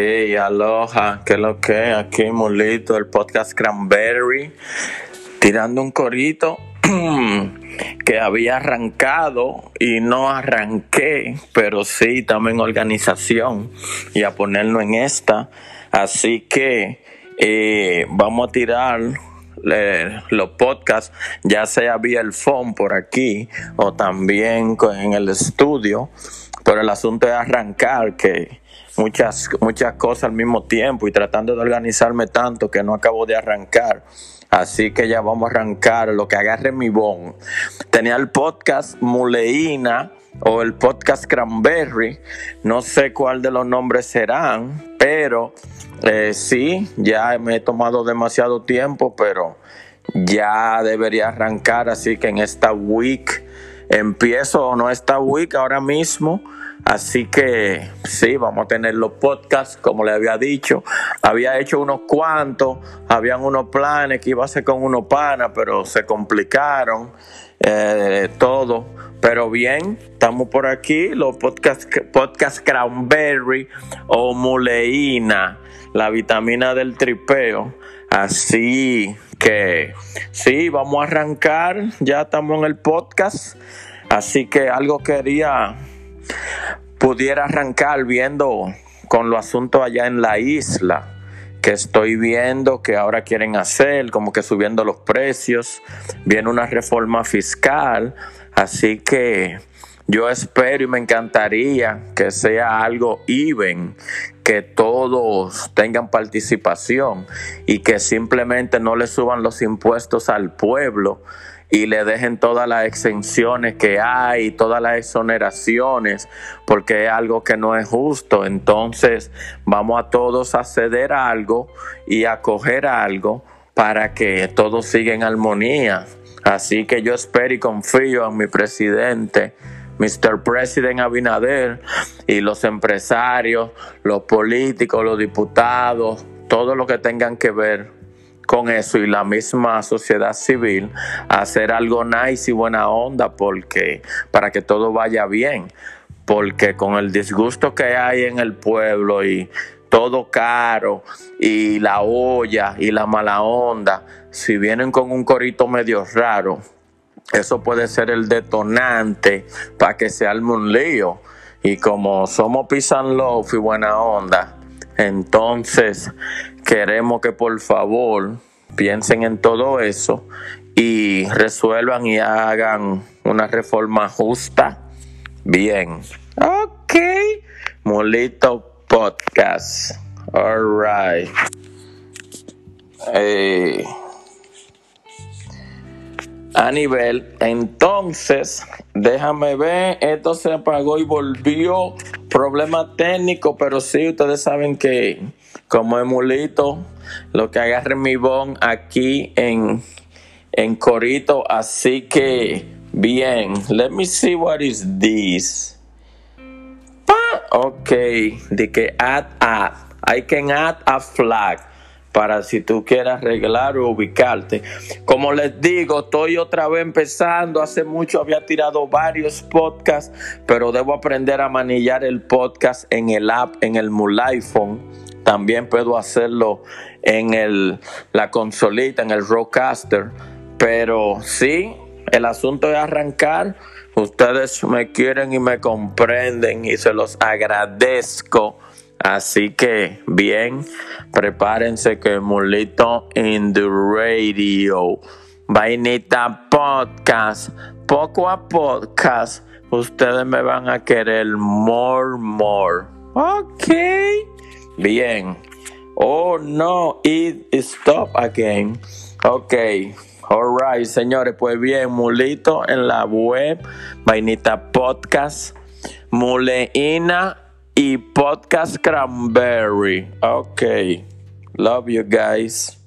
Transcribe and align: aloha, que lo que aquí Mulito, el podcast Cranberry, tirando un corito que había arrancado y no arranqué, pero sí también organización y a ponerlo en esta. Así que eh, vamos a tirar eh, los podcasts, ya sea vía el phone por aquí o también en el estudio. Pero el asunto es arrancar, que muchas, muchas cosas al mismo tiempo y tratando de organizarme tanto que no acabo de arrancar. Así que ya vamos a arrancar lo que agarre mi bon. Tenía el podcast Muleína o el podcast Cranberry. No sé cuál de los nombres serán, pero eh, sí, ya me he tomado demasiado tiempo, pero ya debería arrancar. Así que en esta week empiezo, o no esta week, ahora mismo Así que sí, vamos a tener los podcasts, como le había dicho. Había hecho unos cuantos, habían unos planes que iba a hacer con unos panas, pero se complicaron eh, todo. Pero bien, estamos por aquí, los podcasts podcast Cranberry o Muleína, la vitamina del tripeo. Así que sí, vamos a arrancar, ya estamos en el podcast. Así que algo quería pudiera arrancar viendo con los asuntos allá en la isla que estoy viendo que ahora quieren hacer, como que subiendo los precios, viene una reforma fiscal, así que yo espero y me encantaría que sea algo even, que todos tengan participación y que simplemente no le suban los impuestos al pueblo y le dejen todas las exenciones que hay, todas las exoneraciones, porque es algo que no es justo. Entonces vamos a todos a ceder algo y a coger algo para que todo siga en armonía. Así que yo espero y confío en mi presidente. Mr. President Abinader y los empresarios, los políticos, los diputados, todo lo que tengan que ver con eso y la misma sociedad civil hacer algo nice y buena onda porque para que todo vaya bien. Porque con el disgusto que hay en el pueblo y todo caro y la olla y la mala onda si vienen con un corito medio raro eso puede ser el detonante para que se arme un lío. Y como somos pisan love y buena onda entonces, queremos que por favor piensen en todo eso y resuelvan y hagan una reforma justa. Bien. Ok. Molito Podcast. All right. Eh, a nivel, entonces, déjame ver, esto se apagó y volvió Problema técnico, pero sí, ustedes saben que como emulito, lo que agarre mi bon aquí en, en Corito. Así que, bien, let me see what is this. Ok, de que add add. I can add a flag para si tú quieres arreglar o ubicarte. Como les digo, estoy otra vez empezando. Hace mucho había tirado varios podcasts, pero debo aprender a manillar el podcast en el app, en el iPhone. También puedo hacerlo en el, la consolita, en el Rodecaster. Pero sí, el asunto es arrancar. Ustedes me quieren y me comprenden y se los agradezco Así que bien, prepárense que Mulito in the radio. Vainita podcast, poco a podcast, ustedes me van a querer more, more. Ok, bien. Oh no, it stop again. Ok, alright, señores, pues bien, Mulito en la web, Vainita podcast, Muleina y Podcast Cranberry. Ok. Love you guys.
aloha, 0.00 1.22
que 1.26 1.36
lo 1.36 1.60
que 1.60 1.92
aquí 1.92 2.30
Mulito, 2.30 2.96
el 2.96 3.06
podcast 3.06 3.52
Cranberry, 3.52 4.52
tirando 5.40 5.82
un 5.82 5.90
corito 5.90 6.56
que 8.04 8.18
había 8.18 8.56
arrancado 8.56 9.72
y 9.78 10.00
no 10.00 10.30
arranqué, 10.30 11.36
pero 11.52 11.84
sí 11.84 12.22
también 12.22 12.60
organización 12.60 13.70
y 14.14 14.22
a 14.22 14.34
ponerlo 14.34 14.80
en 14.80 14.94
esta. 14.94 15.50
Así 15.90 16.40
que 16.48 17.04
eh, 17.36 18.06
vamos 18.08 18.48
a 18.48 18.52
tirar 18.52 19.00
eh, 19.70 20.20
los 20.30 20.50
podcasts, 20.50 21.12
ya 21.42 21.66
sea 21.66 21.98
vía 21.98 22.22
el 22.22 22.32
phone 22.32 22.74
por 22.74 22.94
aquí 22.94 23.48
o 23.76 23.92
también 23.92 24.78
en 24.94 25.12
el 25.12 25.28
estudio. 25.28 26.08
Pero 26.64 26.80
el 26.80 26.88
asunto 26.88 27.26
es 27.26 27.34
arrancar, 27.34 28.16
que 28.16 28.60
muchas, 29.00 29.48
muchas 29.60 29.94
cosas 29.94 30.24
al 30.24 30.32
mismo 30.32 30.64
tiempo 30.64 31.08
y 31.08 31.12
tratando 31.12 31.54
de 31.54 31.62
organizarme 31.62 32.26
tanto 32.26 32.70
que 32.70 32.82
no 32.82 32.92
acabo 32.92 33.24
de 33.24 33.34
arrancar. 33.34 34.04
Así 34.50 34.92
que 34.92 35.08
ya 35.08 35.22
vamos 35.22 35.48
a 35.48 35.52
arrancar 35.52 36.08
lo 36.08 36.28
que 36.28 36.36
agarre 36.36 36.70
mi 36.70 36.90
bon. 36.90 37.34
Tenía 37.90 38.16
el 38.16 38.28
podcast 38.28 39.00
Muleína 39.00 40.12
o 40.40 40.60
el 40.60 40.74
podcast 40.74 41.24
Cranberry. 41.24 42.18
No 42.62 42.82
sé 42.82 43.14
cuál 43.14 43.40
de 43.40 43.50
los 43.50 43.64
nombres 43.64 44.04
serán, 44.04 44.96
pero 44.98 45.54
eh, 46.02 46.34
sí, 46.34 46.90
ya 46.98 47.38
me 47.38 47.56
he 47.56 47.60
tomado 47.60 48.04
demasiado 48.04 48.62
tiempo, 48.62 49.16
pero 49.16 49.56
ya 50.12 50.82
debería 50.82 51.28
arrancar. 51.28 51.88
Así 51.88 52.18
que 52.18 52.28
en 52.28 52.36
esta 52.36 52.72
week 52.74 53.44
empiezo, 53.88 54.66
o 54.66 54.76
no 54.76 54.90
esta 54.90 55.18
week, 55.20 55.54
ahora 55.54 55.80
mismo 55.80 56.42
Así 56.84 57.26
que 57.26 57.88
sí, 58.04 58.36
vamos 58.36 58.64
a 58.64 58.68
tener 58.68 58.94
los 58.94 59.12
podcasts, 59.12 59.76
como 59.76 60.04
le 60.04 60.12
había 60.12 60.38
dicho. 60.38 60.82
Había 61.22 61.58
hecho 61.58 61.80
unos 61.80 62.00
cuantos, 62.08 62.78
habían 63.08 63.42
unos 63.42 63.66
planes 63.66 64.20
que 64.20 64.30
iba 64.30 64.42
a 64.42 64.46
hacer 64.46 64.64
con 64.64 64.82
unos 64.82 65.06
panas, 65.06 65.52
pero 65.54 65.84
se 65.84 66.04
complicaron 66.04 67.12
eh, 67.60 68.28
todo. 68.38 68.86
Pero 69.20 69.50
bien, 69.50 69.98
estamos 70.00 70.48
por 70.48 70.66
aquí, 70.66 71.08
los 71.10 71.36
podcasts 71.36 71.86
podcast 72.10 72.64
Cranberry 72.64 73.68
o 74.06 74.32
Muleína, 74.32 75.58
la 75.92 76.08
vitamina 76.08 76.74
del 76.74 76.96
tripeo. 76.96 77.74
Así 78.10 79.14
que 79.38 79.92
sí, 80.32 80.70
vamos 80.70 81.00
a 81.00 81.06
arrancar, 81.06 81.84
ya 82.00 82.22
estamos 82.22 82.58
en 82.58 82.64
el 82.64 82.76
podcast. 82.76 83.56
Así 84.08 84.46
que 84.46 84.68
algo 84.68 84.98
quería 84.98 85.76
pudiera 86.98 87.44
arrancar 87.44 88.04
viendo 88.04 88.72
con 89.08 89.30
los 89.30 89.40
asuntos 89.40 89.82
allá 89.82 90.06
en 90.06 90.20
la 90.20 90.38
isla 90.38 91.16
que 91.60 91.72
estoy 91.72 92.16
viendo 92.16 92.82
que 92.82 92.96
ahora 92.96 93.22
quieren 93.22 93.56
hacer, 93.56 94.10
como 94.10 94.32
que 94.32 94.42
subiendo 94.42 94.84
los 94.84 94.96
precios, 94.98 95.82
viene 96.24 96.48
una 96.48 96.66
reforma 96.66 97.24
fiscal, 97.24 98.14
así 98.54 98.98
que 98.98 99.58
yo 100.06 100.28
espero 100.28 100.84
y 100.84 100.86
me 100.86 100.98
encantaría 100.98 102.00
que 102.16 102.30
sea 102.30 102.80
algo 102.80 103.20
even, 103.26 103.94
que 104.42 104.62
todos 104.62 105.70
tengan 105.74 106.10
participación 106.10 107.26
y 107.66 107.80
que 107.80 107.98
simplemente 108.00 108.80
no 108.80 108.96
le 108.96 109.06
suban 109.06 109.42
los 109.42 109.62
impuestos 109.62 110.28
al 110.28 110.54
pueblo 110.54 111.22
y 111.70 111.86
le 111.86 112.04
dejen 112.04 112.38
todas 112.38 112.68
las 112.68 112.84
exenciones 112.84 113.76
que 113.76 114.00
hay, 114.00 114.50
todas 114.50 114.82
las 114.82 114.98
exoneraciones, 114.98 116.28
porque 116.66 117.04
es 117.04 117.10
algo 117.10 117.44
que 117.44 117.56
no 117.56 117.76
es 117.76 117.88
justo. 117.88 118.44
Entonces 118.44 119.30
vamos 119.64 120.00
a 120.00 120.10
todos 120.10 120.54
a 120.54 120.64
ceder 120.64 121.12
algo 121.12 121.68
y 122.06 122.24
a 122.24 122.40
coger 122.40 122.86
algo 122.86 123.44
para 123.74 124.12
que 124.14 124.48
todo 124.48 124.82
siga 124.82 125.14
en 125.14 125.22
armonía. 125.22 126.06
Así 126.44 126.86
que 126.86 127.02
yo 127.02 127.14
espero 127.14 127.54
y 127.54 127.58
confío 127.58 128.28
en 128.28 128.36
mi 128.36 128.46
presidente. 128.46 129.54
Mr. 129.98 130.42
President 130.42 131.00
Abinader 131.00 131.82
y 132.26 132.40
los 132.40 132.64
empresarios, 132.64 133.70
los 134.02 134.22
políticos, 134.22 135.04
los 135.04 135.18
diputados, 135.18 136.24
todo 136.48 136.74
lo 136.74 136.86
que 136.86 136.96
tengan 136.96 137.36
que 137.36 137.50
ver 137.50 137.99
con 138.50 138.68
eso 138.68 138.98
y 138.98 139.06
la 139.06 139.22
misma 139.22 139.80
sociedad 139.80 140.32
civil 140.32 140.90
hacer 141.28 141.70
algo 141.70 142.02
nice 142.02 142.50
y 142.50 142.52
buena 142.52 142.88
onda 142.88 143.36
porque 143.36 144.02
para 144.32 144.50
que 144.50 144.60
todo 144.60 144.92
vaya 144.92 145.26
bien. 145.26 145.72
Porque 146.24 146.74
con 146.74 146.94
el 146.94 147.12
disgusto 147.12 147.76
que 147.76 147.94
hay 147.94 148.24
en 148.24 148.40
el 148.40 148.54
pueblo 148.54 149.24
y 149.24 149.48
todo 149.88 150.32
caro 150.32 151.04
y 151.38 151.78
la 151.78 152.00
olla 152.00 152.74
y 152.76 152.90
la 152.90 153.06
mala 153.06 153.42
onda 153.42 154.04
si 154.32 154.58
vienen 154.58 154.90
con 154.90 155.12
un 155.12 155.22
corito 155.22 155.68
medio 155.68 156.04
raro 156.12 156.60
eso 157.32 157.62
puede 157.62 157.86
ser 157.86 158.10
el 158.10 158.28
detonante 158.28 159.46
para 159.78 159.96
que 159.96 160.10
se 160.10 160.26
arme 160.26 160.54
un 160.54 160.72
lío. 160.72 161.20
Y 161.62 161.76
como 161.76 162.26
somos 162.26 162.66
pisan 162.66 163.16
love 163.16 163.54
y 163.54 163.58
buena 163.58 163.96
onda 164.00 164.59
entonces, 165.00 166.12
queremos 166.66 167.22
que 167.22 167.32
por 167.32 167.58
favor 167.58 168.36
piensen 168.76 169.22
en 169.22 169.38
todo 169.38 169.80
eso 169.80 170.28
y 170.74 171.24
resuelvan 171.30 172.06
y 172.06 172.18
hagan 172.18 173.02
una 173.24 173.46
reforma 173.46 174.10
justa. 174.10 174.78
Bien. 175.42 176.02
Ok. 176.36 176.94
Molito 177.82 178.84
Podcast. 178.88 179.96
All 180.34 180.82
right. 180.82 181.30
Eh, 183.14 183.82
a 186.52 186.70
nivel, 186.72 187.36
entonces, 187.40 188.66
déjame 188.92 189.56
ver, 189.56 189.96
esto 190.02 190.34
se 190.34 190.52
apagó 190.52 190.98
y 190.98 191.04
volvió 191.04 191.94
Problema 192.30 192.96
técnico, 192.96 193.56
pero 193.56 193.80
sí, 193.80 194.08
ustedes 194.08 194.42
saben 194.42 194.76
que 194.76 195.20
como 195.68 195.98
emulito, 195.98 196.84
lo 197.32 197.50
que 197.50 197.58
agarre 197.58 197.94
mi 197.94 198.16
bon 198.16 198.56
aquí 198.60 199.32
en, 199.36 199.82
en 200.52 200.76
Corito. 200.76 201.44
Así 201.50 202.02
que, 202.02 202.66
bien, 202.92 203.54
let 203.68 203.90
me 203.90 204.04
see 204.06 204.34
what 204.34 204.60
is 204.60 204.86
this. 204.98 205.78
Ok, 207.52 207.90
de 208.50 208.70
que 208.72 208.94
add 208.98 209.26
add. 209.40 209.74
I 210.06 210.22
can 210.22 210.50
add 210.50 210.78
a 210.86 210.98
flag 211.00 211.69
para 212.12 212.42
si 212.42 212.60
tú 212.60 212.84
quieres 212.84 213.14
arreglar 213.14 213.76
o 213.76 213.88
ubicarte. 213.88 214.62
Como 215.04 215.32
les 215.32 215.60
digo, 215.60 216.00
estoy 216.00 216.36
otra 216.36 216.68
vez 216.68 216.82
empezando. 216.82 217.62
Hace 217.62 217.84
mucho 217.84 218.20
había 218.20 218.44
tirado 218.46 218.86
varios 218.88 219.42
podcasts, 219.42 220.12
pero 220.46 220.72
debo 220.72 220.94
aprender 220.94 221.40
a 221.40 221.48
manillar 221.48 222.04
el 222.04 222.22
podcast 222.22 222.86
en 222.90 223.10
el 223.10 223.30
app, 223.30 223.56
en 223.60 223.76
el 223.76 223.90
iPhone. 224.24 224.80
También 225.24 225.68
puedo 225.68 225.96
hacerlo 225.96 226.62
en 227.02 227.34
el, 227.34 227.78
la 228.12 228.30
consolita, 228.30 229.02
en 229.02 229.10
el 229.10 229.26
Rodecaster. 229.26 230.10
Pero 230.58 231.18
sí, 231.22 231.74
el 232.10 232.24
asunto 232.24 232.70
es 232.70 232.76
arrancar. 232.76 233.56
Ustedes 233.94 234.62
me 234.64 234.92
quieren 234.92 235.32
y 235.32 235.38
me 235.38 235.60
comprenden 235.60 236.64
y 236.64 236.76
se 236.76 236.92
los 236.92 237.16
agradezco 237.20 238.58
Así 239.02 239.50
que 239.50 239.98
bien, 240.06 240.62
prepárense 241.10 241.98
que 241.98 242.20
Mulito 242.20 243.08
in 243.14 243.54
the 243.54 243.66
radio. 243.66 245.00
Vainita 245.48 246.48
podcast, 246.50 247.48
poco 247.86 248.28
a 248.28 248.46
podcast, 248.46 249.42
ustedes 249.70 250.26
me 250.26 250.42
van 250.42 250.68
a 250.68 250.84
querer 250.84 251.26
more, 251.38 252.18
more. 252.18 252.88
Ok, 253.14 253.72
bien. 254.76 255.34
Oh 255.96 256.36
no, 256.36 257.00
it 257.02 257.48
stop 257.54 258.10
again. 258.14 258.78
Ok, 259.24 259.54
alright, 260.28 260.84
señores, 260.84 261.36
pues 261.38 261.58
bien, 261.58 261.90
Mulito 261.90 262.68
en 262.68 262.86
la 262.86 263.06
web, 263.06 263.66
Vainita 264.04 264.70
podcast, 264.72 265.56
Muleina 266.10 267.49
y 267.74 267.98
Podcast 267.98 268.78
Cranberry. 268.78 270.08
Ok. 270.22 270.62
Love 271.56 271.88
you 271.90 272.04
guys. 272.04 272.79